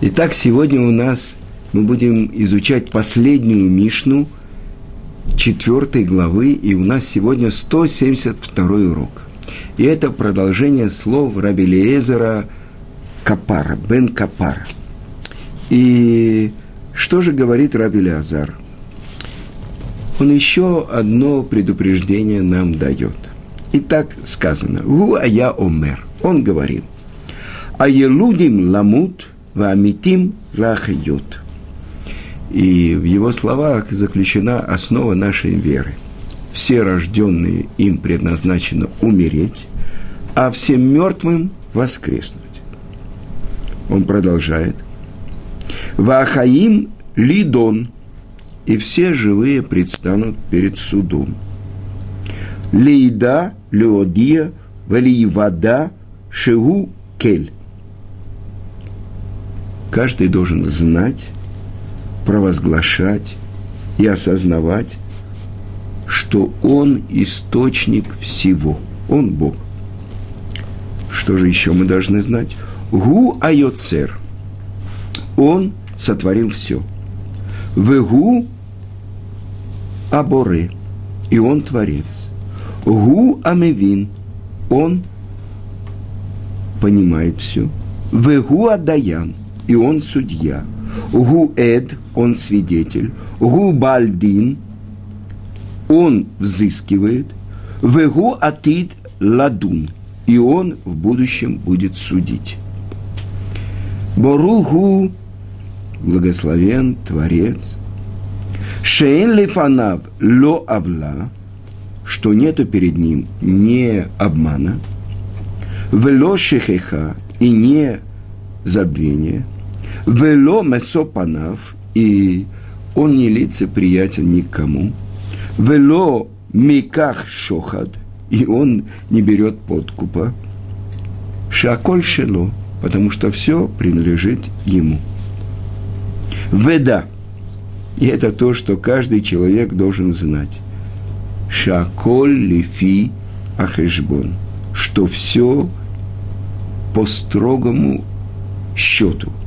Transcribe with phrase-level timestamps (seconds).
[0.00, 1.34] Итак, сегодня у нас
[1.72, 4.28] мы будем изучать последнюю Мишну
[5.34, 9.24] четвертой главы, и у нас сегодня 172 урок.
[9.76, 12.44] И это продолжение слов Раби Леезера
[13.24, 14.68] Капара, Бен Капара.
[15.68, 16.52] И
[16.94, 18.56] что же говорит Раби Леазар?
[20.20, 23.18] Он еще одно предупреждение нам дает.
[23.72, 26.06] Итак, сказано, «Гу ая омер».
[26.22, 26.84] Он говорил,
[27.78, 31.40] «А елудим ламут– Вамитим лахайот.
[32.50, 35.94] И в его словах заключена основа нашей веры.
[36.52, 39.66] Все рожденные им предназначено умереть,
[40.34, 42.42] а всем мертвым воскреснуть.
[43.90, 44.76] Он продолжает.
[45.96, 47.88] Вахаим лидон,
[48.66, 51.34] и все живые предстанут перед судом.
[52.72, 54.52] Лейда, леодия,
[54.86, 55.90] валиевада,
[56.30, 57.52] шегу, кель
[59.90, 61.28] каждый должен знать,
[62.26, 63.36] провозглашать
[63.98, 64.98] и осознавать,
[66.06, 68.78] что Он источник всего.
[69.08, 69.54] Он Бог.
[71.10, 72.56] Что же еще мы должны знать?
[72.90, 74.18] Гу айоцер.
[75.36, 76.82] Он сотворил все.
[77.76, 78.46] Вегу
[80.10, 80.70] аборы.
[81.30, 82.28] И он творец.
[82.84, 84.08] Гу амевин.
[84.70, 85.04] Он
[86.80, 87.68] понимает все.
[88.12, 89.34] Вегу адаян
[89.68, 90.64] и он судья.
[91.12, 93.12] Гу эд, он свидетель.
[93.38, 94.56] Гу бальдин,
[95.88, 97.26] он взыскивает.
[97.82, 99.90] Вегу атид ладун,
[100.26, 102.56] и он в будущем будет судить.
[104.16, 105.12] Боругу,
[106.00, 107.76] благословен Творец.
[108.82, 111.28] Шейн лифанав ло авла,
[112.04, 114.80] что нету перед ним не обмана,
[115.92, 118.00] вело шехеха и не
[118.64, 119.44] забвения–
[120.06, 122.46] Вело месопанав, и
[122.94, 124.92] он не лицеприятен никому.
[125.58, 127.90] Вело миках шохад,
[128.30, 130.32] и он не берет подкупа.
[131.50, 132.50] Шаколь шело,
[132.82, 134.98] потому что все принадлежит ему.
[136.52, 137.06] Веда,
[137.98, 140.60] и это то, что каждый человек должен знать.
[141.50, 143.10] Шаколь лифи
[143.56, 144.34] ахешбон,
[144.72, 145.68] что все
[146.94, 148.04] по строгому
[148.76, 149.32] счету–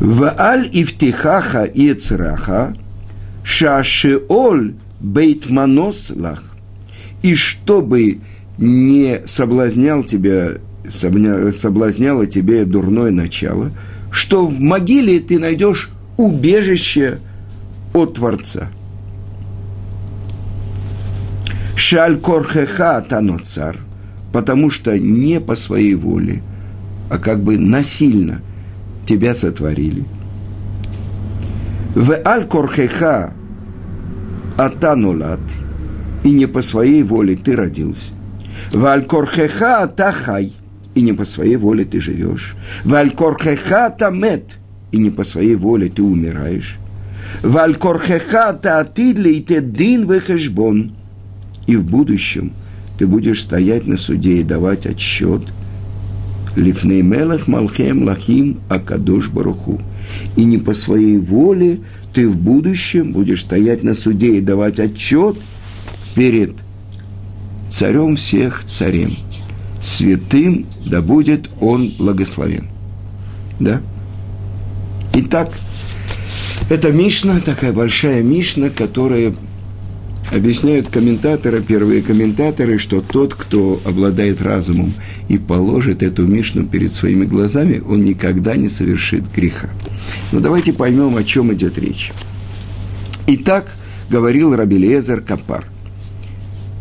[0.00, 2.74] Вааль ивтихаха и цраха,
[3.44, 6.42] шашеоль бейтманос лах.
[7.22, 8.18] И чтобы
[8.58, 10.54] не соблазнял тебя,
[10.88, 13.70] соблазняло тебе дурное начало,
[14.10, 17.18] что в могиле ты найдешь убежище
[17.92, 18.68] от Творца.
[21.76, 23.78] Шаль корхеха таноцар,
[24.32, 26.42] потому что не по своей воле,
[27.10, 28.42] а как бы насильно–
[29.04, 30.04] тебя сотворили.
[31.94, 33.32] В аль-корхеха
[34.56, 35.40] атанулат,
[36.24, 38.12] и не по своей воле ты родился.
[38.72, 40.52] В аль-корхеха атахай,
[40.94, 42.56] и не по своей воле ты живешь.
[42.84, 44.58] В аль-корхеха тамет,
[44.90, 46.78] и не по своей воле ты умираешь.
[47.42, 50.92] В аль-корхеха таатидли и те дин вехешбон,
[51.66, 52.52] и в будущем
[52.98, 55.42] ты будешь стоять на суде и давать отчет–
[56.56, 59.80] Лифней Мелах Малхем Лахим Акадош Баруху.
[60.36, 61.80] И не по своей воле
[62.12, 65.36] ты в будущем будешь стоять на суде и давать отчет
[66.14, 66.52] перед
[67.68, 69.16] царем всех царем.
[69.82, 72.68] Святым да будет он благословен.
[73.58, 73.80] Да?
[75.14, 75.52] Итак,
[76.70, 79.34] это Мишна, такая большая Мишна, которая
[80.32, 84.94] Объясняют комментаторы, первые комментаторы, что тот, кто обладает разумом
[85.28, 89.68] и положит эту Мишну перед своими глазами, он никогда не совершит греха.
[90.32, 92.12] Но давайте поймем, о чем идет речь.
[93.26, 93.74] Итак,
[94.10, 95.66] говорил Рабелезер Капар,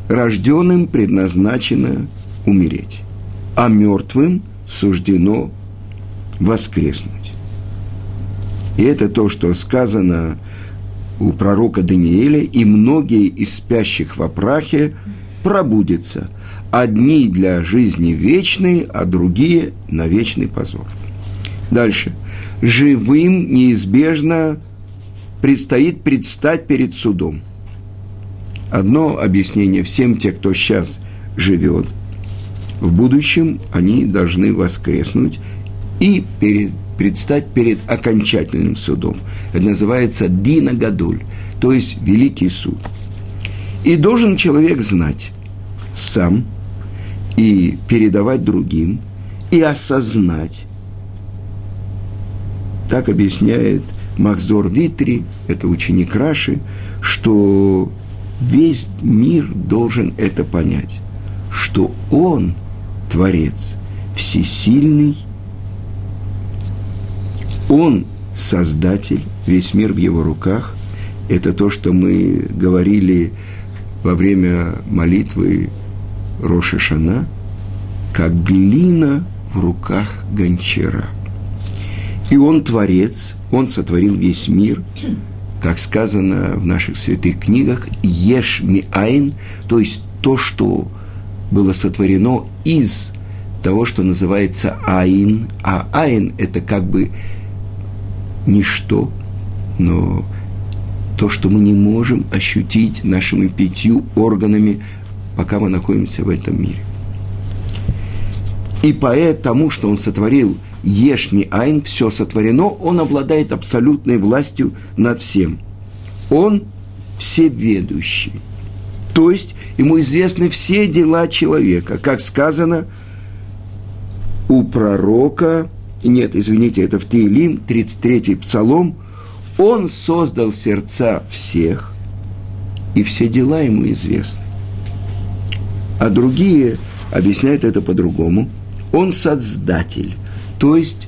[0.07, 2.07] рожденным предназначено
[2.45, 3.01] умереть,
[3.55, 5.51] а мертвым суждено
[6.39, 7.33] воскреснуть.
[8.77, 10.37] И это то, что сказано
[11.19, 14.93] у пророка Даниэля, и многие из спящих в опрахе
[15.43, 16.29] пробудятся.
[16.71, 20.87] Одни для жизни вечной, а другие на вечный позор.
[21.69, 22.13] Дальше.
[22.61, 24.59] Живым неизбежно
[25.41, 27.41] предстоит предстать перед судом.
[28.71, 30.99] Одно объяснение всем те, кто сейчас
[31.35, 31.85] живет,
[32.79, 35.39] в будущем они должны воскреснуть
[36.03, 39.15] и перед предстать перед окончательным судом.
[39.53, 41.21] Это называется Дина Гадуль,
[41.59, 42.77] то есть Великий суд.
[43.85, 45.31] И должен человек знать
[45.95, 46.43] сам
[47.37, 48.99] и передавать другим,
[49.49, 50.65] и осознать,
[52.89, 53.81] Так объясняет
[54.17, 56.59] Макзор Витри, это ученик Раши,
[57.01, 57.91] что
[58.41, 60.99] весь мир должен это понять,
[61.49, 62.55] что он,
[63.09, 63.77] Творец,
[64.15, 65.15] всесильный,
[67.73, 70.75] он Создатель, весь мир в его руках.
[71.29, 73.31] Это то, что мы говорили
[74.03, 75.69] во время молитвы
[76.41, 77.27] Роша Шана,
[78.11, 79.23] как глина
[79.53, 81.05] в руках гончара.
[82.31, 84.81] И он творец, он сотворил весь мир,
[85.61, 89.33] как сказано в наших святых книгах, еш ми айн,
[89.67, 90.87] то есть то, что
[91.51, 93.13] было сотворено из
[93.61, 97.11] того, что называется айн, а айн– это как бы
[98.47, 99.11] ничто,
[99.79, 100.25] но
[101.17, 104.81] то, что мы не можем ощутить нашими пятью органами,
[105.35, 106.79] пока мы находимся в этом мире.
[108.81, 115.59] И поэтому, что он сотворил Ешми Айн, все сотворено, он обладает абсолютной властью над всем.
[116.29, 116.63] Он
[117.17, 118.33] всеведущий.
[119.13, 121.97] То есть ему известны все дела человека.
[121.97, 122.85] Как сказано
[124.49, 125.69] у пророка
[126.09, 128.95] нет, извините, это в Теилим, 33-й псалом,
[129.57, 131.93] он создал сердца всех,
[132.95, 134.41] и все дела ему известны.
[135.99, 136.77] А другие
[137.11, 138.49] объясняют это по-другому.
[138.91, 140.15] Он создатель.
[140.59, 141.07] То есть,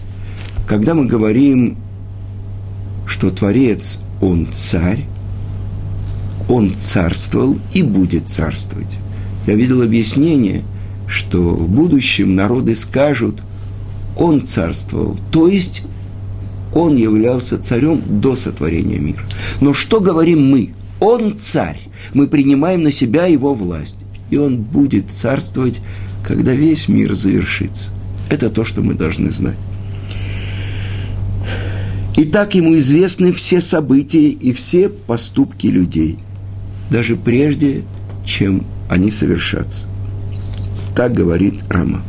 [0.68, 1.78] когда мы говорим,
[3.06, 5.06] что Творец, он царь,
[6.48, 8.98] он царствовал и будет царствовать.
[9.46, 10.64] Я видел объяснение,
[11.08, 13.44] что в будущем народы скажут–
[14.16, 15.84] он царствовал, то есть
[16.74, 19.24] он являлся царем до сотворения мира.
[19.62, 20.72] Но что говорим мы?
[21.00, 21.80] Он царь.
[22.14, 23.98] Мы принимаем на себя его власть.
[24.30, 25.82] И он будет царствовать,
[26.24, 27.92] когда весь мир завершится.
[28.30, 29.58] Это то, что мы должны знать.
[32.18, 36.18] И так ему известны все события и все поступки людей,
[36.90, 37.84] даже прежде,
[38.24, 39.88] чем они совершатся.
[40.96, 42.02] Так говорит Рама.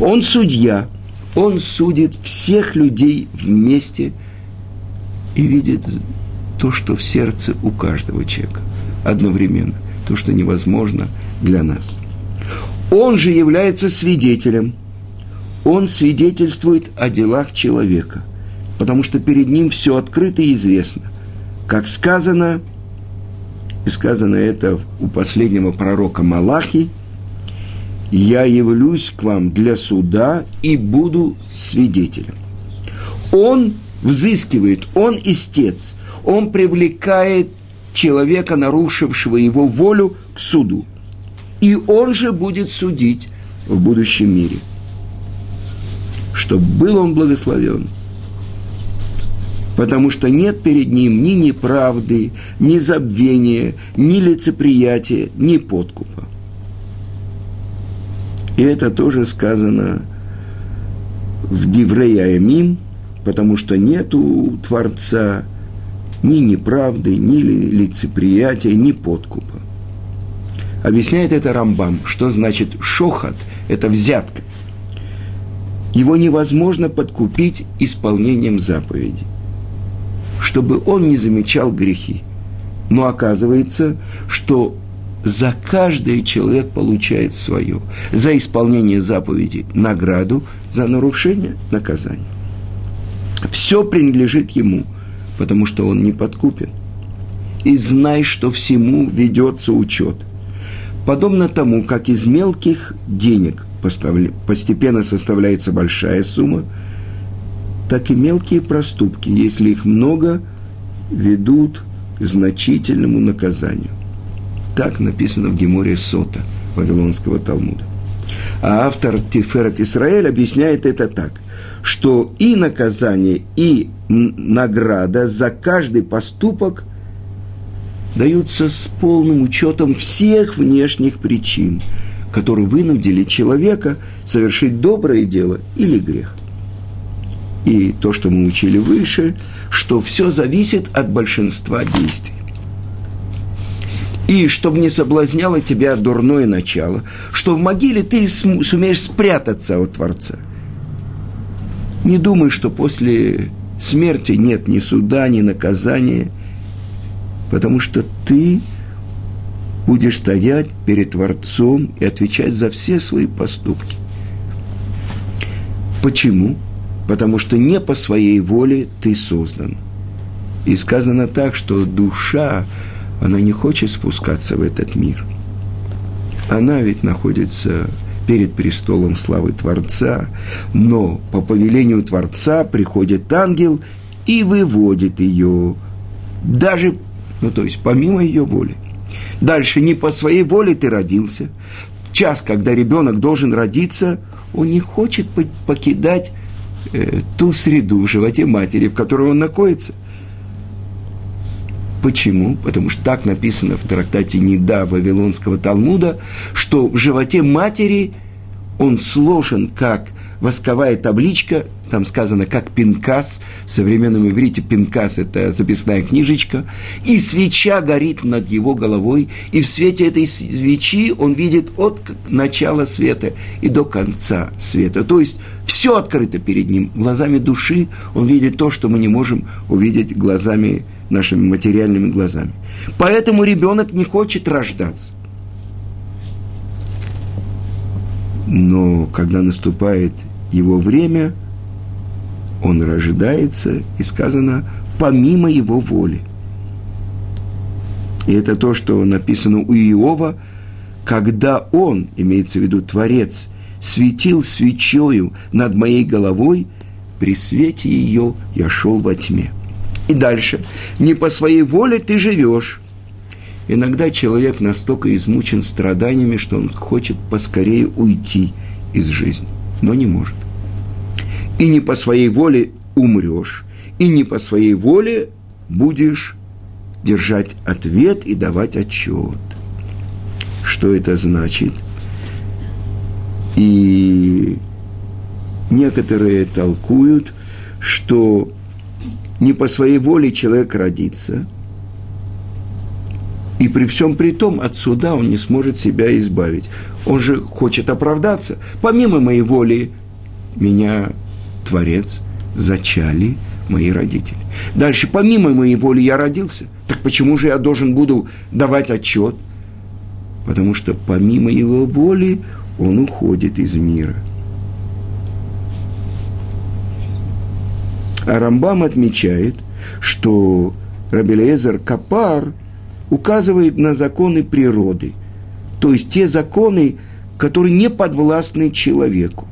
[0.00, 0.88] Он судья–
[1.38, 4.12] он судит всех людей вместе
[5.36, 5.86] и видит
[6.58, 8.60] то, что в сердце у каждого человека
[9.04, 9.76] одновременно,
[10.08, 11.06] то, что невозможно
[11.40, 11.96] для нас.
[12.90, 14.74] Он же является свидетелем.
[15.62, 18.24] Он свидетельствует о делах человека,
[18.76, 21.02] потому что перед ним все открыто и известно.
[21.68, 22.60] Как сказано,
[23.86, 26.90] и сказано это у последнего пророка Малахи,
[28.10, 32.34] я явлюсь к вам для суда и буду свидетелем.
[33.32, 35.94] Он взыскивает, он истец,
[36.24, 37.48] он привлекает
[37.92, 40.86] человека, нарушившего его волю, к суду.
[41.60, 43.28] И он же будет судить
[43.66, 44.58] в будущем мире.
[46.32, 47.88] Чтобы был он благословен.
[49.76, 56.27] Потому что нет перед ним ни неправды, ни забвения, ни лицеприятия, ни подкупа.
[58.58, 60.02] И это тоже сказано
[61.44, 62.78] в Диврей Аямим,
[63.24, 65.44] потому что нету Творца
[66.24, 69.60] ни неправды, ни лицеприятия, ни подкупа.
[70.82, 73.36] Объясняет это Рамбам, что значит шохат–
[73.68, 74.42] это взятка.
[75.94, 79.22] Его невозможно подкупить исполнением заповеди,
[80.40, 82.22] чтобы он не замечал грехи.
[82.90, 83.96] Но оказывается,
[84.26, 84.74] что
[85.24, 87.80] за каждый человек получает свое.
[88.12, 92.26] За исполнение заповеди награду, за нарушение наказание.
[93.50, 94.84] Все принадлежит ему,
[95.38, 96.70] потому что он не подкупен.
[97.64, 100.16] И знай, что всему ведется учет.
[101.06, 103.64] Подобно тому, как из мелких денег
[104.46, 106.64] постепенно составляется большая сумма,
[107.88, 110.42] так и мелкие проступки, если их много,
[111.10, 111.82] ведут
[112.18, 113.90] к значительному наказанию.
[114.78, 116.38] Так написано в Геморе Сота
[116.76, 117.82] Вавилонского Талмуда.
[118.62, 121.32] А автор Тиферет Исраэль объясняет это так,
[121.82, 126.84] что и наказание, и награда за каждый поступок
[128.14, 131.82] даются с полным учетом всех внешних причин,
[132.32, 136.36] которые вынудили человека совершить доброе дело или грех.
[137.64, 139.34] И то, что мы учили выше,
[139.70, 142.37] что все зависит от большинства действий
[144.28, 150.38] и чтобы не соблазняло тебя дурное начало, что в могиле ты сумеешь спрятаться от Творца.
[152.04, 156.30] Не думай, что после смерти нет ни суда, ни наказания,
[157.50, 158.60] потому что ты
[159.86, 163.96] будешь стоять перед Творцом и отвечать за все свои поступки.
[166.02, 166.56] Почему?
[167.08, 169.78] потому что не по своей воле ты создан.
[170.66, 172.66] И сказано так, что душа,
[173.20, 175.24] она не хочет спускаться в этот мир.
[176.48, 177.88] Она ведь находится
[178.26, 180.28] перед престолом славы Творца,
[180.74, 183.80] но по повелению Творца приходит ангел
[184.26, 185.76] и выводит ее,
[186.44, 186.98] даже,
[187.40, 188.76] ну то есть помимо ее воли.
[189.40, 191.48] Дальше, не по своей воле ты родился.
[192.08, 194.18] В час, когда ребенок должен родиться,
[194.54, 195.26] он не хочет
[195.66, 196.32] покидать
[196.92, 199.94] э, ту среду в животе матери, в которой он находится.
[202.02, 202.56] Почему?
[202.56, 206.18] Потому что так написано в трактате Неда Вавилонского Талмуда,
[206.54, 208.12] что в животе матери
[208.78, 210.10] он сложен как
[210.40, 216.64] восковая табличка, там сказано как пинкас, в современном иврите пинкас– это записная книжечка,
[217.04, 222.84] и свеча горит над его головой, и в свете этой свечи он видит от начала
[222.84, 225.04] света и до конца света.
[225.04, 226.90] То есть все открыто перед ним.
[226.94, 232.52] Глазами души он видит то, что мы не можем увидеть глазами, нашими материальными глазами.
[232.98, 235.12] Поэтому ребенок не хочет рождаться.
[238.46, 240.12] Но когда наступает
[240.50, 241.32] его время,
[242.62, 244.64] он рождается, и сказано,
[244.98, 246.20] помимо его воли.
[248.26, 250.36] И это то, что написано у Иова,
[251.04, 253.48] когда он, имеется в виду Творец,
[253.80, 256.66] светил свечою над моей головой,
[257.18, 259.50] при свете ее я шел во тьме.
[260.08, 260.60] И дальше.
[260.98, 262.80] Не по своей воле ты живешь.
[263.68, 268.52] Иногда человек настолько измучен страданиями, что он хочет поскорее уйти
[268.94, 269.48] из жизни,
[269.82, 270.34] но не может.
[271.58, 273.64] И не по своей воле умрешь,
[273.98, 275.30] и не по своей воле
[275.68, 276.36] будешь
[277.02, 279.38] держать ответ и давать отчет.
[280.64, 281.72] Что это значит?
[283.56, 284.58] И
[285.70, 287.32] некоторые толкуют,
[287.80, 288.50] что
[289.40, 291.46] не по своей воле человек родится–
[293.58, 296.68] и при всем при том от суда он не сможет себя избавить.
[297.06, 298.58] Он же хочет оправдаться.
[298.82, 299.90] Помимо моей воли,
[300.56, 301.10] меня
[301.64, 302.22] Творец
[302.54, 303.36] зачали
[303.68, 304.38] мои родители.
[304.74, 306.66] Дальше, помимо моей воли я родился.
[306.86, 309.36] Так почему же я должен буду давать отчет?
[310.46, 312.40] Потому что помимо его воли
[312.78, 314.16] он уходит из мира.
[318.26, 319.56] А Рамбам отмечает,
[320.00, 320.74] что
[321.10, 322.52] Рабелезер Капар–
[323.10, 325.12] указывает на законы природы,
[325.80, 326.96] то есть те законы,
[327.36, 329.46] которые не подвластны человеку.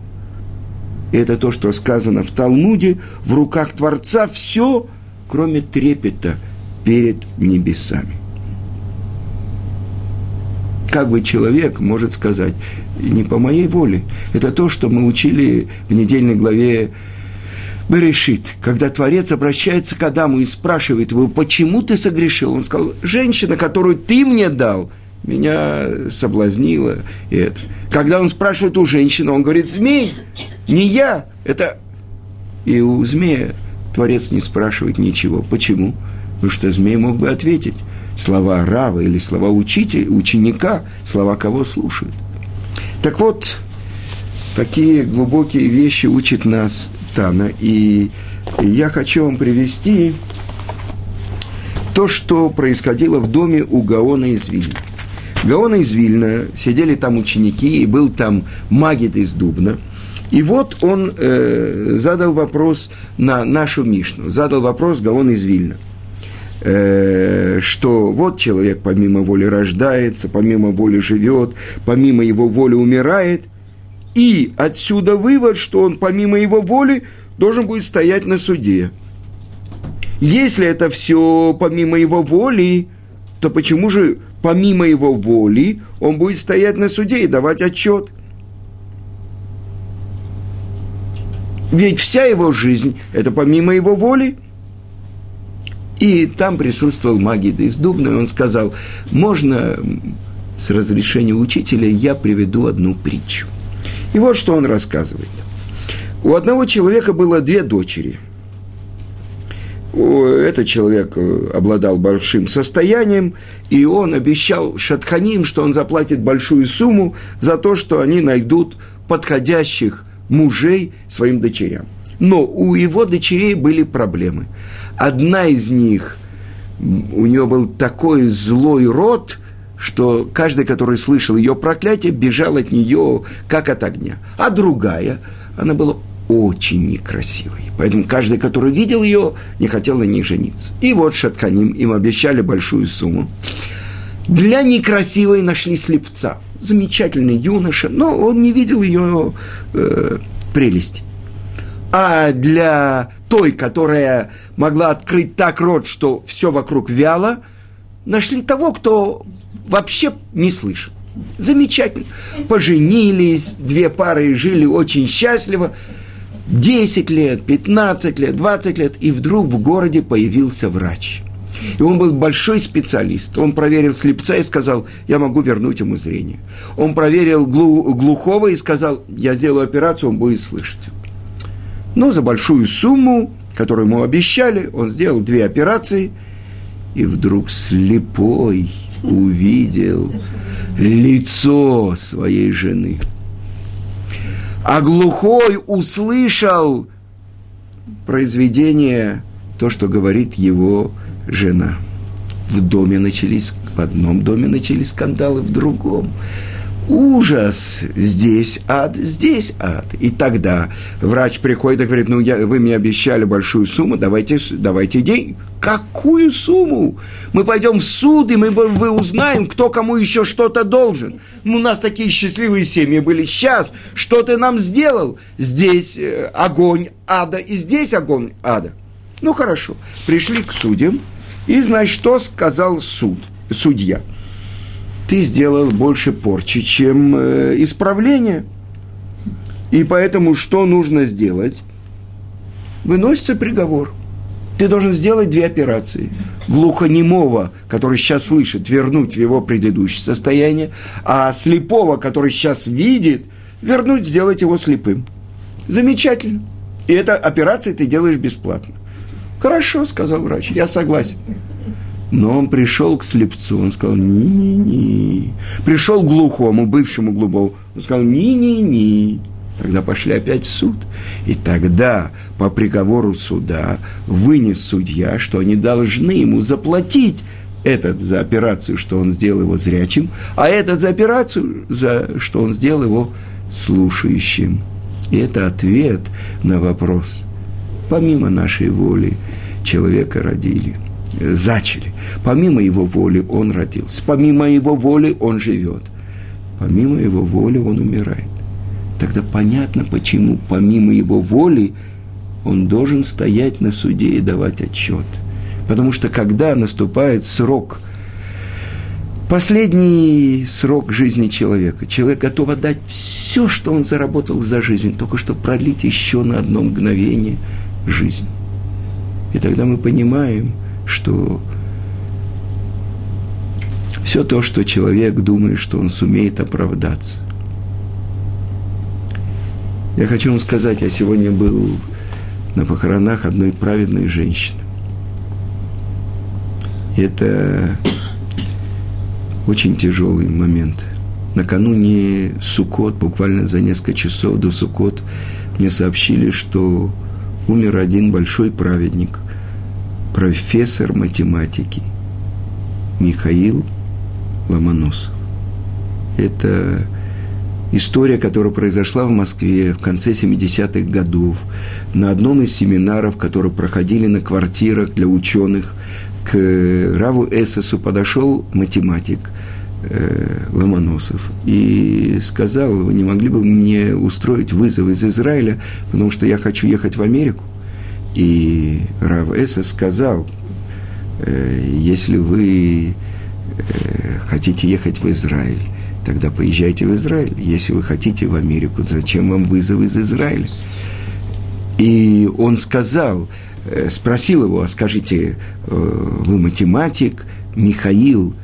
[1.12, 4.86] Это то, что сказано в Талмуде, в руках Творца все,
[5.28, 6.36] кроме трепета
[6.84, 8.16] перед небесами.
[10.90, 12.54] Как бы человек может сказать,
[13.00, 14.02] не по моей воле.
[14.32, 16.90] Это то, что мы учили в недельной главе
[17.88, 22.52] Берешит, когда Творец обращается к Адаму и спрашивает его, почему ты согрешил?
[22.52, 24.90] Он сказал, женщина, которую ты мне дал,
[25.26, 26.98] меня соблазнила.
[27.30, 27.60] И это.
[27.90, 30.14] Когда он спрашивает у женщины, он говорит, змей,
[30.68, 31.78] не я, это...
[32.64, 33.54] И у змея
[33.94, 35.42] Творец не спрашивает ничего.
[35.48, 35.94] Почему?
[36.36, 37.76] Потому что змей мог бы ответить.
[38.16, 42.14] Слова Рава или слова учителя, ученика, слова кого слушают.
[43.02, 43.56] Так вот,
[44.56, 47.50] такие глубокие вещи учит нас Тана.
[47.60, 48.10] И
[48.60, 50.14] я хочу вам привести
[51.94, 54.76] то, что происходило в доме у Гаона из Вильна.
[55.46, 59.78] Гаона из Вильна, сидели там ученики, и был там магит из Дубна.
[60.30, 65.76] И вот он э, задал вопрос на нашу Мишну, задал вопрос Гаон из Вильна
[66.62, 73.44] э, что вот человек помимо воли рождается, помимо воли живет, помимо его воли умирает–
[74.16, 77.02] и отсюда вывод, что он помимо его воли
[77.36, 78.90] должен будет стоять на суде.
[80.20, 82.88] Если это все помимо его воли,
[83.42, 88.10] то почему же помимо его воли он будет стоять на суде и давать отчет?
[91.72, 94.36] Ведь вся его жизнь– это помимо его воли.
[95.98, 98.72] И там присутствовал Магид из Дубна, и он сказал,
[99.10, 99.80] можно
[100.56, 103.48] с разрешения учителя я приведу одну притчу.
[104.14, 105.28] И вот что он рассказывает.
[106.22, 108.20] У одного человека было две дочери.
[109.96, 113.34] Этот человек э, обладал большим состоянием,
[113.70, 118.76] и он обещал Шатханим, что он заплатит большую сумму за то, что они найдут
[119.08, 121.86] подходящих мужей своим дочерям.
[122.18, 124.46] Но у его дочерей были проблемы.
[124.96, 126.18] Одна из них,
[126.80, 129.38] у нее был такой злой род–
[129.76, 134.16] что каждый, который слышал ее проклятие, бежал от нее как от огня.
[134.38, 135.20] А другая,
[135.56, 135.98] она была
[136.28, 137.70] очень некрасивой.
[137.78, 140.72] Поэтому каждый, который видел ее, не хотел на ней жениться.
[140.80, 143.28] И вот Шатханим им обещали большую сумму.
[144.28, 146.38] Для некрасивой нашли слепца.
[146.60, 149.34] Замечательный юноша, но он не видел ее
[149.74, 150.18] э,
[150.52, 151.02] прелести.
[151.92, 157.38] А для той, которая могла открыть так рот, что все вокруг вяло,
[158.04, 159.24] нашли того, кто
[159.68, 160.92] вообще не слышал.
[161.38, 162.06] Замечательно.
[162.48, 165.72] Поженились, две пары жили очень счастливо.
[166.48, 171.22] 10 лет, 15 лет, 20 лет, и вдруг в городе появился врач.
[171.78, 173.36] И он был большой специалист.
[173.38, 176.38] Он проверил слепца и сказал, я могу вернуть ему зрение.
[176.76, 180.90] Он проверил глухого и сказал, я сделаю операцию, он будет слышать.
[181.94, 186.12] Но за большую сумму, которую ему обещали, он сделал две операции,
[186.94, 188.70] и вдруг слепой
[189.02, 190.12] увидел
[190.78, 192.98] лицо своей жены–
[194.68, 196.88] а глухой услышал
[198.04, 199.22] произведение,
[199.60, 200.90] то, что говорит его
[201.28, 201.76] жена.
[202.48, 206.10] В доме начались, в одном доме начались скандалы, в другом
[206.88, 209.86] ужас, здесь ад, здесь ад.
[210.00, 215.00] И тогда врач приходит и говорит, ну, я, вы мне обещали большую сумму, давайте, давайте
[215.00, 215.36] деньги.
[215.60, 216.98] Какую сумму?
[217.32, 221.20] Мы пойдем в суд, и мы, вы узнаем, кто кому еще что-то должен.
[221.44, 223.24] У нас такие счастливые семьи были.
[223.24, 225.18] Сейчас, что ты нам сделал?
[225.38, 228.72] Здесь э, огонь ада, и здесь огонь ада.
[229.22, 229.76] Ну, хорошо.
[230.06, 231.00] Пришли к судьям,
[231.46, 233.18] и, значит, что сказал суд,
[233.50, 234.00] судья–
[235.08, 238.44] ты сделал больше порчи, чем э, исправление.
[239.70, 241.62] И поэтому что нужно сделать?
[242.84, 243.92] Выносится приговор.
[244.58, 246.10] Ты должен сделать две операции.
[246.48, 250.70] Глухонемого, который сейчас слышит, вернуть в его предыдущее состояние,
[251.04, 253.26] а слепого, который сейчас видит,
[253.60, 255.06] вернуть, сделать его слепым.
[255.68, 256.42] Замечательно.
[256.86, 258.74] И эта операция ты делаешь бесплатно.
[259.40, 261.18] Хорошо, сказал врач, я согласен.
[262.10, 265.32] Но он пришел к слепцу, он сказал, ни-ни-ни.
[265.64, 269.20] Пришел к глухому, бывшему глубокому, он сказал, ни-ни-ни.
[269.58, 270.76] Тогда пошли опять в суд.
[271.26, 277.24] И тогда по приговору суда вынес судья, что они должны ему заплатить
[277.64, 282.52] этот за операцию, что он сделал его зрячим, а этот за операцию, за что он
[282.52, 283.10] сделал его
[283.50, 284.60] слушающим.
[285.10, 286.00] И это ответ
[286.44, 287.24] на вопрос.
[287.88, 289.16] Помимо нашей воли
[289.64, 290.76] человека родили–
[291.20, 291.92] зачали.
[292.24, 294.02] Помимо его воли он родился.
[294.04, 295.82] Помимо его воли он живет.
[296.58, 298.24] Помимо его воли он умирает.
[298.98, 301.74] Тогда понятно, почему помимо его воли
[302.44, 305.04] он должен стоять на суде и давать отчет.
[305.68, 307.80] Потому что когда наступает срок,
[309.28, 315.40] последний срок жизни человека, человек готов отдать все, что он заработал за жизнь, только чтобы
[315.40, 317.36] продлить еще на одно мгновение
[317.86, 318.26] жизнь.
[319.34, 320.52] И тогда мы понимаем–
[320.86, 321.40] что
[324.04, 327.20] все то, что человек думает, что он сумеет оправдаться.
[329.96, 331.76] Я хочу вам сказать, я сегодня был
[332.54, 334.60] на похоронах одной праведной женщины.
[336.96, 337.76] И это
[339.46, 340.86] очень тяжелый момент.
[341.34, 345.02] Накануне Сукот, буквально за несколько часов до Сукот,
[345.58, 346.90] мне сообщили, что
[347.48, 349.18] умер один большой праведник–
[350.16, 351.82] профессор математики
[353.00, 353.66] Михаил
[354.48, 355.12] Ломоносов.
[356.16, 356.86] Это
[357.70, 361.36] история, которая произошла в Москве в конце 70-х годов
[361.92, 365.74] на одном из семинаров, которые проходили на квартирах для ученых.
[366.24, 369.18] К Раву Эссесу подошел математик
[369.82, 375.60] э, Ломоносов и сказал, вы не могли бы мне устроить вызов из Израиля,
[375.92, 377.44] потому что я хочу ехать в Америку.
[378.16, 380.26] И Рав Эса сказал,
[381.20, 382.94] э, если вы
[383.58, 385.60] э, хотите ехать в Израиль,
[386.04, 387.34] тогда поезжайте в Израиль.
[387.38, 390.48] Если вы хотите в Америку, зачем вам вызов из Израиля?
[391.76, 393.28] И он сказал,
[393.66, 398.34] э, спросил его, а скажите, вы математик, Михаил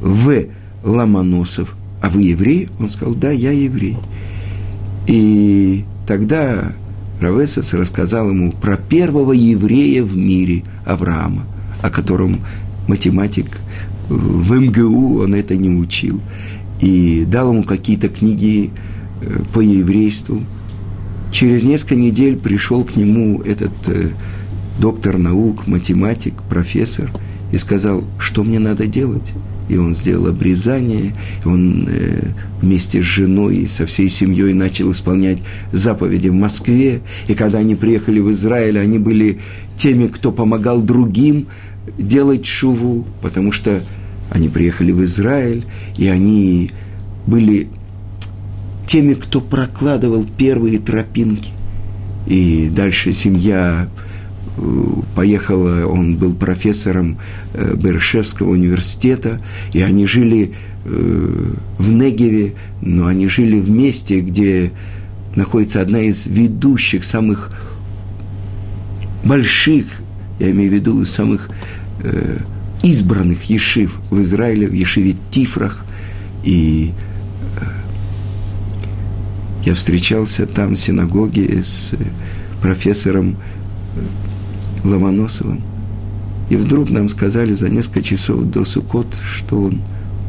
[0.00, 0.46] В.
[0.84, 2.68] Ломоносов, а вы еврей?
[2.78, 3.96] Он сказал, да, я еврей.
[5.06, 6.72] И тогда
[7.20, 11.44] Равесес рассказал ему про первого еврея в мире, Авраама,
[11.82, 12.40] о котором
[12.86, 13.58] математик
[14.08, 16.20] в МГУ он это не учил.
[16.80, 18.70] И дал ему какие-то книги
[19.20, 20.42] э, по еврейству.
[21.30, 24.10] Через несколько недель пришел к нему этот э,
[24.78, 27.10] доктор наук, математик, профессор,
[27.52, 29.32] и сказал, что мне надо делать.
[29.68, 31.12] И он сделал обрезание,
[31.44, 35.38] он э, вместе с женой и со всей семьей начал исполнять
[35.72, 39.40] заповеди в Москве, и когда они приехали в Израиль, они были
[39.76, 41.46] теми, кто помогал другим
[41.98, 43.82] делать шуву, потому что
[44.30, 45.64] они приехали в Израиль,
[45.96, 46.70] и они
[47.26, 47.68] были
[48.86, 51.50] теми, кто прокладывал первые тропинки.
[52.26, 53.88] И дальше семья
[55.14, 57.18] поехала, он был профессором
[57.54, 59.40] э, Бершевского университета,
[59.72, 64.72] и они жили э, в Негеве, но они жили в месте, где
[65.34, 67.50] находится одна из ведущих, самых
[69.24, 69.86] больших,
[70.38, 71.50] я имею в виду, самых
[72.82, 75.84] избранных ешив в Израиле, в ешиве Тифрах.
[76.44, 76.92] И
[79.64, 81.94] я встречался там в синагоге с
[82.62, 83.36] профессором
[84.84, 85.62] Ломоносовым.
[86.50, 89.80] И вдруг нам сказали за несколько часов до Сукот, что он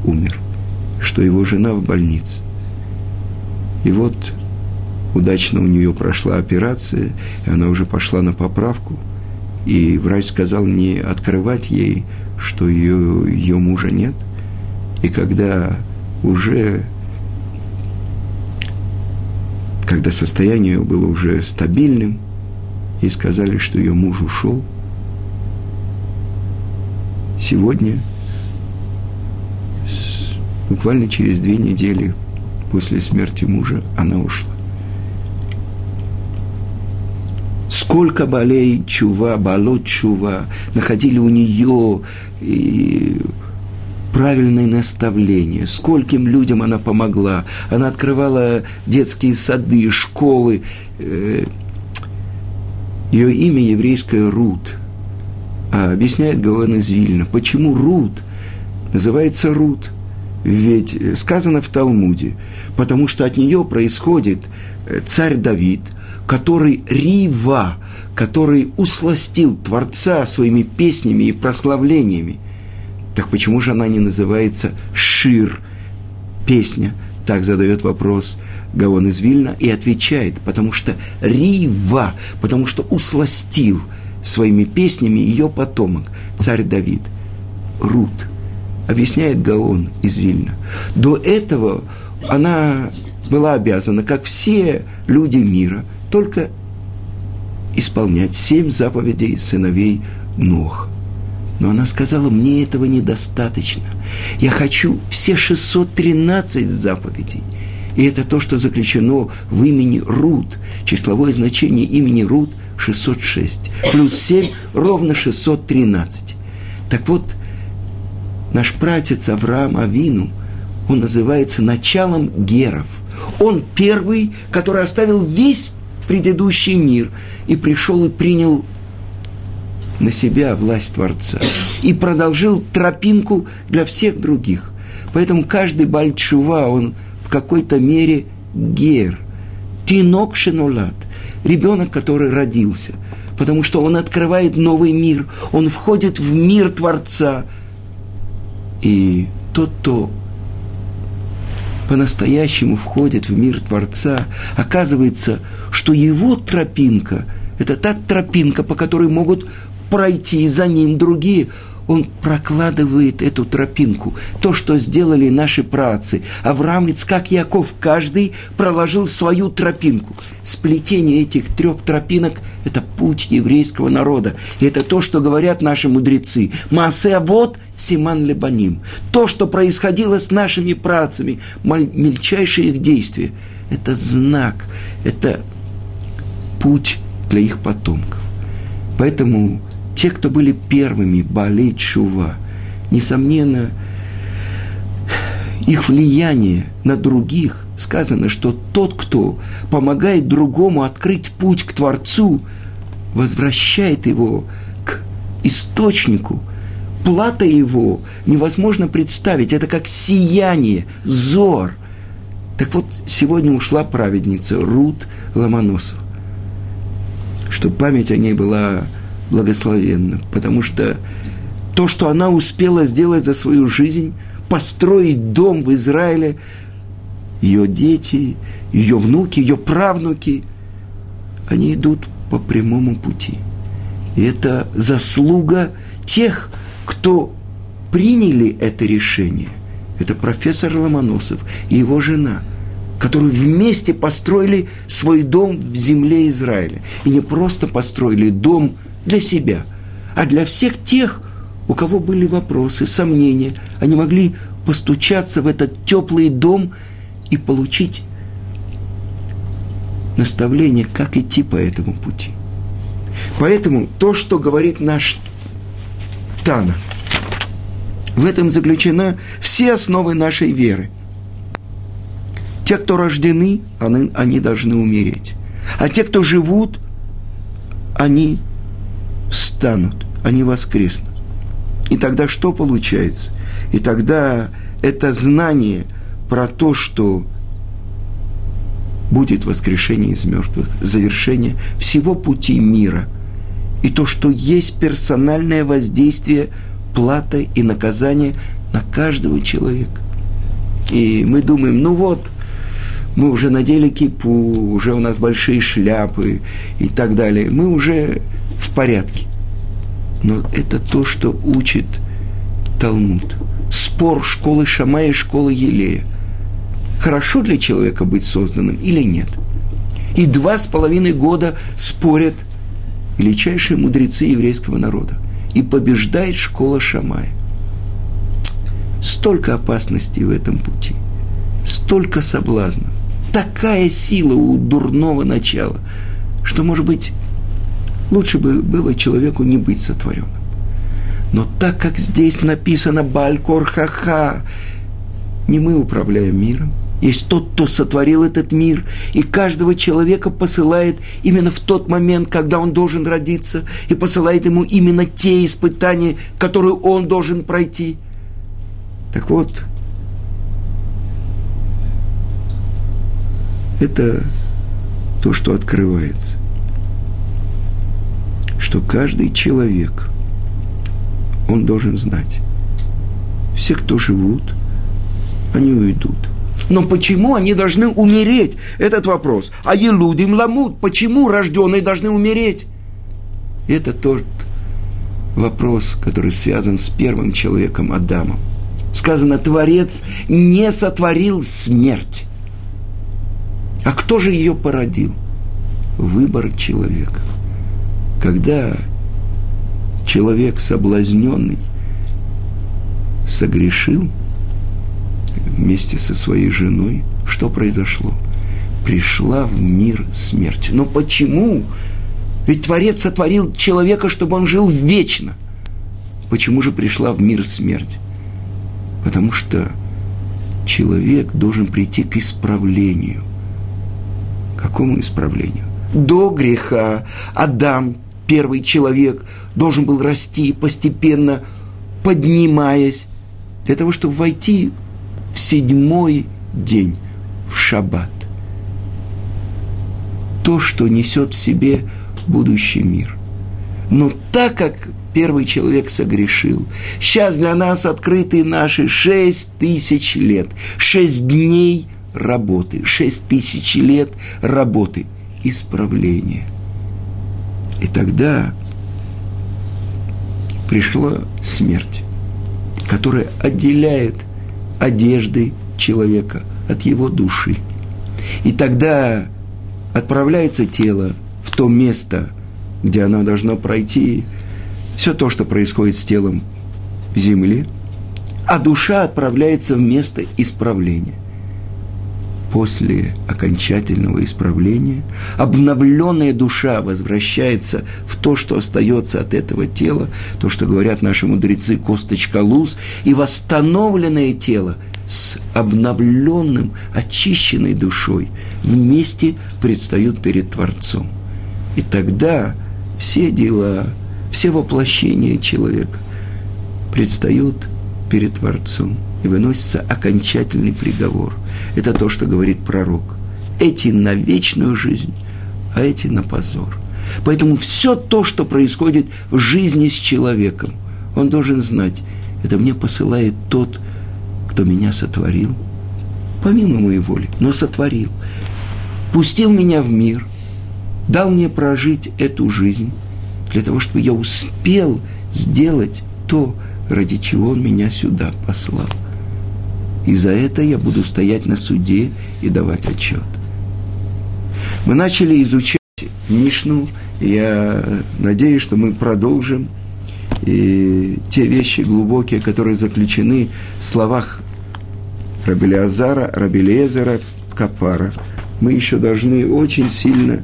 [0.04, 0.38] умер,
[1.00, 2.42] что его жена в больнице.
[3.84, 4.34] И вот
[5.16, 7.14] удачно у нее прошла операция,
[7.46, 8.98] и она уже пошла на поправку.
[9.66, 12.04] И врач сказал не открывать ей,
[12.38, 14.14] что ее, ее мужа нет.
[15.02, 15.78] И когда
[16.24, 16.84] уже
[19.86, 22.20] когда состояние было уже стабильным,
[23.02, 24.62] и сказали, что ее муж ушел.
[27.40, 27.98] Сегодня,
[30.70, 32.14] буквально через две недели
[32.72, 34.52] после смерти мужа, она ушла.
[37.70, 42.02] Сколько болей чува, болот чува, находили у нее
[42.42, 43.18] и
[44.14, 47.46] правильные наставления, скольким людям она помогла.
[47.72, 50.62] Она открывала детские сады, школы.
[53.12, 54.76] Э, Ее имя еврейское Рут.
[55.72, 58.24] А объясняет Гаон из Вильна, почему Рут
[58.94, 59.92] называется Рут.
[60.44, 62.36] Ведь сказано в Талмуде,
[62.78, 64.40] потому что от нее происходит
[64.88, 65.82] э, царь Давид,
[66.28, 67.78] который Рива,
[68.16, 72.40] который усластил Творца своими песнями и прославлениями–
[73.20, 75.60] так почему же она не называется «Шир»–
[76.48, 76.94] песня?
[77.30, 78.40] Так задает вопрос
[78.74, 83.84] Гавон из Вильна и отвечает, потому что Рива, потому что усластил
[84.24, 86.06] своими песнями ее потомок,
[86.40, 87.04] царь Давид,
[87.80, 88.28] Рут.
[88.88, 90.56] Объясняет Гаон из Вильна.
[90.96, 91.84] До этого
[92.28, 92.90] она
[93.30, 96.50] была обязана, как все люди мира, только
[97.76, 100.02] исполнять семь заповедей сыновей
[100.36, 100.88] Ноха.
[101.60, 103.84] Но она сказала, мне этого недостаточно.
[104.40, 107.44] Я хочу все 613 заповедей.
[107.96, 110.58] И это то, что заключено в имени Рут.
[110.86, 113.72] Числовое значение имени Рут 606.
[113.92, 116.36] Плюс 7 ровно 613.
[116.90, 117.36] Так вот,
[118.54, 120.30] наш пратец Авраам Авину,
[120.88, 122.88] он называется началом геров.
[123.40, 125.72] Он первый, который оставил весь
[126.08, 127.12] предыдущий мир
[127.48, 128.64] и пришел и принял
[130.00, 131.40] на себя власть Творца.
[131.82, 134.72] И продолжил тропинку для всех других.
[135.14, 139.20] Поэтому каждый Бальчува, он в какой-то мере гер,
[139.86, 140.96] тинок шенулат,
[141.44, 142.94] ребенок, который родился,
[143.38, 147.46] потому что он открывает новый мир, он входит в мир Творца.
[148.82, 150.10] И тот, кто
[151.88, 155.40] по-настоящему входит в мир Творца, оказывается,
[155.72, 157.26] что его тропинка–
[157.60, 159.46] это та тропинка, по которой могут
[159.90, 161.48] пройти за ним другие.
[161.88, 164.14] Он прокладывает эту тропинку.
[164.42, 166.22] То, что сделали наши працы.
[166.44, 170.16] Авраам, Ицкак, Яков, каждый проложил свою тропинку.
[170.44, 174.36] Сплетение этих трех тропинок– это путь еврейского народа.
[174.60, 176.52] И это то, что говорят наши мудрецы.
[176.70, 178.82] Маасе вот Симан Лебаним.
[179.12, 183.32] То, что происходило с нашими працами, мельчайшие их действия–
[183.72, 184.66] это знак,
[185.04, 185.42] это
[186.60, 187.00] путь
[187.30, 188.20] для их потомков.
[188.98, 189.62] Поэтому
[190.00, 192.36] те, кто были первыми, Балей Чува,
[192.90, 193.70] несомненно,
[195.68, 202.40] их влияние на других, сказано, что тот, кто помогает другому открыть путь к Творцу,
[203.14, 204.46] возвращает его
[204.86, 205.02] к
[205.44, 206.42] источнику,
[207.04, 209.52] плата его невозможно представить.
[209.52, 211.74] Это как сияние, зор.
[212.58, 216.02] Так вот, сегодня ушла праведница Рут Ломоносова.
[217.50, 218.86] Чтобы память о ней была
[219.30, 220.98] благословенна, потому что
[221.76, 224.14] то, что она успела сделать за свою жизнь,
[224.50, 226.38] построить дом в Израиле,
[227.42, 228.36] ее дети,
[228.74, 230.44] ее внуки, ее правнуки,
[231.48, 233.36] они идут по прямому пути.
[234.16, 235.72] И это заслуга
[236.06, 236.50] тех,
[236.86, 237.34] кто
[237.92, 239.50] приняли это решение.
[240.00, 242.42] Это профессор Ломоносов и его жена,
[243.00, 246.82] которые вместе построили свой дом в земле Израиля.
[247.06, 249.66] И не просто построили дом для себя,
[250.16, 251.22] а для всех тех,
[251.68, 253.54] у кого были вопросы, сомнения.
[253.80, 254.36] Они могли
[254.66, 256.74] постучаться в этот теплый дом
[257.30, 258.04] и получить
[260.18, 262.32] наставление, как идти по этому пути.
[263.40, 265.18] Поэтому то, что говорит наш
[266.44, 266.76] Тана,
[268.16, 270.90] в этом заключена все основы нашей веры.
[272.66, 275.34] Те, кто рождены, они, они должны умереть.
[275.80, 276.80] А те, кто живут,
[277.96, 278.40] они
[279.60, 281.10] встанут, они воскреснут.
[281.90, 283.32] И тогда что получается?
[283.74, 284.50] И тогда
[284.82, 285.86] это знание
[286.30, 287.26] про то, что
[289.12, 293.10] будет воскрешение из мертвых, завершение всего пути мира.
[293.84, 296.50] И то, что есть персональное воздействие,
[296.96, 298.36] плата и наказание
[298.72, 300.02] на каждого человека.
[300.90, 302.32] И мы думаем, ну вот,
[303.18, 306.40] мы уже надели кипу, уже у нас большие шляпы
[306.80, 307.50] и так далее.
[307.52, 308.22] Мы уже
[308.58, 309.29] в порядке.
[310.24, 311.86] Но это то, что учит
[312.80, 313.36] Талмуд.
[313.72, 316.04] Спор школы Шамая и школы Елея–
[317.00, 319.30] хорошо для человека быть созданным или нет.
[320.16, 322.36] И два с половиной года спорят
[323.18, 325.16] величайшие мудрецы еврейского народа.
[325.54, 327.30] И побеждает школа Шамая.
[329.02, 330.94] Столько опасностей в этом пути,
[331.66, 332.92] столько соблазнов,
[333.32, 335.78] такая сила у дурного начала,
[336.44, 337.14] что, может быть,
[338.12, 340.30] лучше бы было человеку не быть сотворенным.
[341.32, 344.42] Но так как здесь написано Балькор-ха-ха,
[345.48, 351.50] не мы управляем миром, есть тот, кто сотворил этот мир, и каждого человека посылает именно
[351.50, 357.08] в тот момент, когда он должен родиться, и посылает ему именно те испытания, которые он
[357.08, 357.98] должен пройти.
[359.14, 359.64] Так вот,
[363.80, 364.24] это
[365.24, 366.38] то, что открывается,
[368.70, 370.12] что каждый человек,
[371.48, 372.40] он должен знать,
[373.56, 374.44] все, кто живут,
[375.56, 376.18] они уйдут–
[376.70, 378.58] но почему они должны умереть?
[378.78, 379.52] Этот вопрос.
[379.64, 380.78] А елудим ламут.
[380.78, 382.68] Почему рожденные должны умереть?
[383.68, 384.24] Это тот
[385.36, 388.38] вопрос, который связан с первым человеком Адамом.
[388.94, 392.26] Сказано, Творец не сотворил смерть.
[393.84, 395.16] А кто же ее породил?
[395.98, 397.20] Выбор человека.
[398.22, 398.74] Когда
[400.06, 401.58] человек соблазненный
[403.26, 404.10] согрешил–
[405.60, 408.14] вместе со своей женой, что произошло?
[408.86, 410.70] Пришла в мир смерть.
[410.72, 411.64] Но почему?
[412.48, 415.34] Ведь Творец сотворил человека, чтобы он жил вечно.
[416.30, 417.98] Почему же пришла в мир смерть?
[419.04, 419.72] Потому что
[420.66, 423.24] человек должен прийти к исправлению.
[424.58, 425.66] Какому исправлению?
[425.94, 427.96] До греха Адам,
[428.30, 431.44] первый человек, должен был расти постепенно,
[432.04, 433.08] поднимаясь,
[433.66, 434.72] для того, чтобы войти
[435.34, 436.96] в седьмой день,
[437.52, 438.12] в шаббат.
[440.44, 441.90] То, что несет в себе
[442.28, 443.18] будущий мир.
[443.90, 446.68] Но так как первый человек согрешил,
[447.02, 454.12] сейчас для нас открыты наши шесть тысяч лет, шесть дней работы, шесть тысяч лет
[454.44, 455.08] работы,
[455.44, 456.46] исправления.
[457.82, 458.54] И тогда
[460.70, 462.04] пришла смерть,
[462.90, 464.16] которая отделяет
[464.80, 467.56] одежды человека, от его души.
[468.44, 469.26] И тогда
[469.94, 471.14] отправляется тело
[471.44, 472.30] в то место,
[472.84, 474.24] где оно должно пройти
[474.98, 476.44] все то, что происходит с телом
[477.16, 477.66] в земле,
[478.46, 481.16] а душа отправляется в место исправления–
[482.52, 485.04] после окончательного исправления
[485.38, 490.10] обновленная душа возвращается в то, что остается от этого тела,
[490.40, 498.30] то, что говорят наши мудрецы, косточка луз, и восстановленное тело с обновленным, очищенной душой
[498.64, 501.08] вместе предстают перед Творцом.
[501.76, 502.56] И тогда
[503.00, 503.88] все дела,
[504.32, 505.98] все воплощения человека
[506.92, 507.70] предстают
[508.10, 511.34] перед Творцом– и выносится окончательный приговор.
[511.76, 513.18] Это то, что говорит пророк.
[513.60, 515.14] Эти на вечную жизнь,
[515.76, 516.78] а эти на позор.
[517.26, 520.74] Поэтому все то, что происходит в жизни с человеком,
[521.16, 522.02] он должен знать,
[522.44, 523.80] это мне посылает тот,
[524.50, 525.54] кто меня сотворил,
[526.44, 528.10] помимо моей воли, но сотворил.
[529.12, 530.26] Пустил меня в мир,
[531.08, 532.92] дал мне прожить эту жизнь,
[533.52, 535.02] для того, чтобы я успел
[535.34, 536.56] сделать то,
[536.90, 538.88] ради чего Он меня сюда послал.
[540.10, 542.10] И за это я буду стоять на суде
[542.42, 543.22] и давать отчет.
[544.88, 545.78] Мы начали изучать
[546.30, 546.90] Мишну,
[547.22, 547.86] и я
[548.18, 549.68] надеюсь, что мы продолжим
[550.48, 554.42] и те вещи глубокие, которые заключены в словах
[555.46, 557.20] Рабелиазара, Рабелиезера,
[557.54, 558.12] Капара,
[558.62, 560.44] мы еще должны очень сильно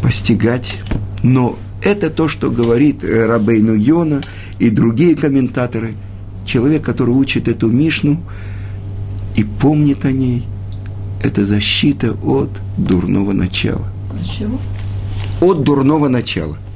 [0.00, 0.78] постигать.
[1.24, 4.20] Но это то, что говорит Рабейну Йона
[4.60, 5.96] и другие комментаторы.
[6.44, 8.20] Человек, который учит эту Мишну
[9.36, 10.44] и помнит о ней,
[11.22, 13.86] это защита от дурного начала.
[14.12, 14.58] От чего?
[15.40, 16.56] От дурного начала–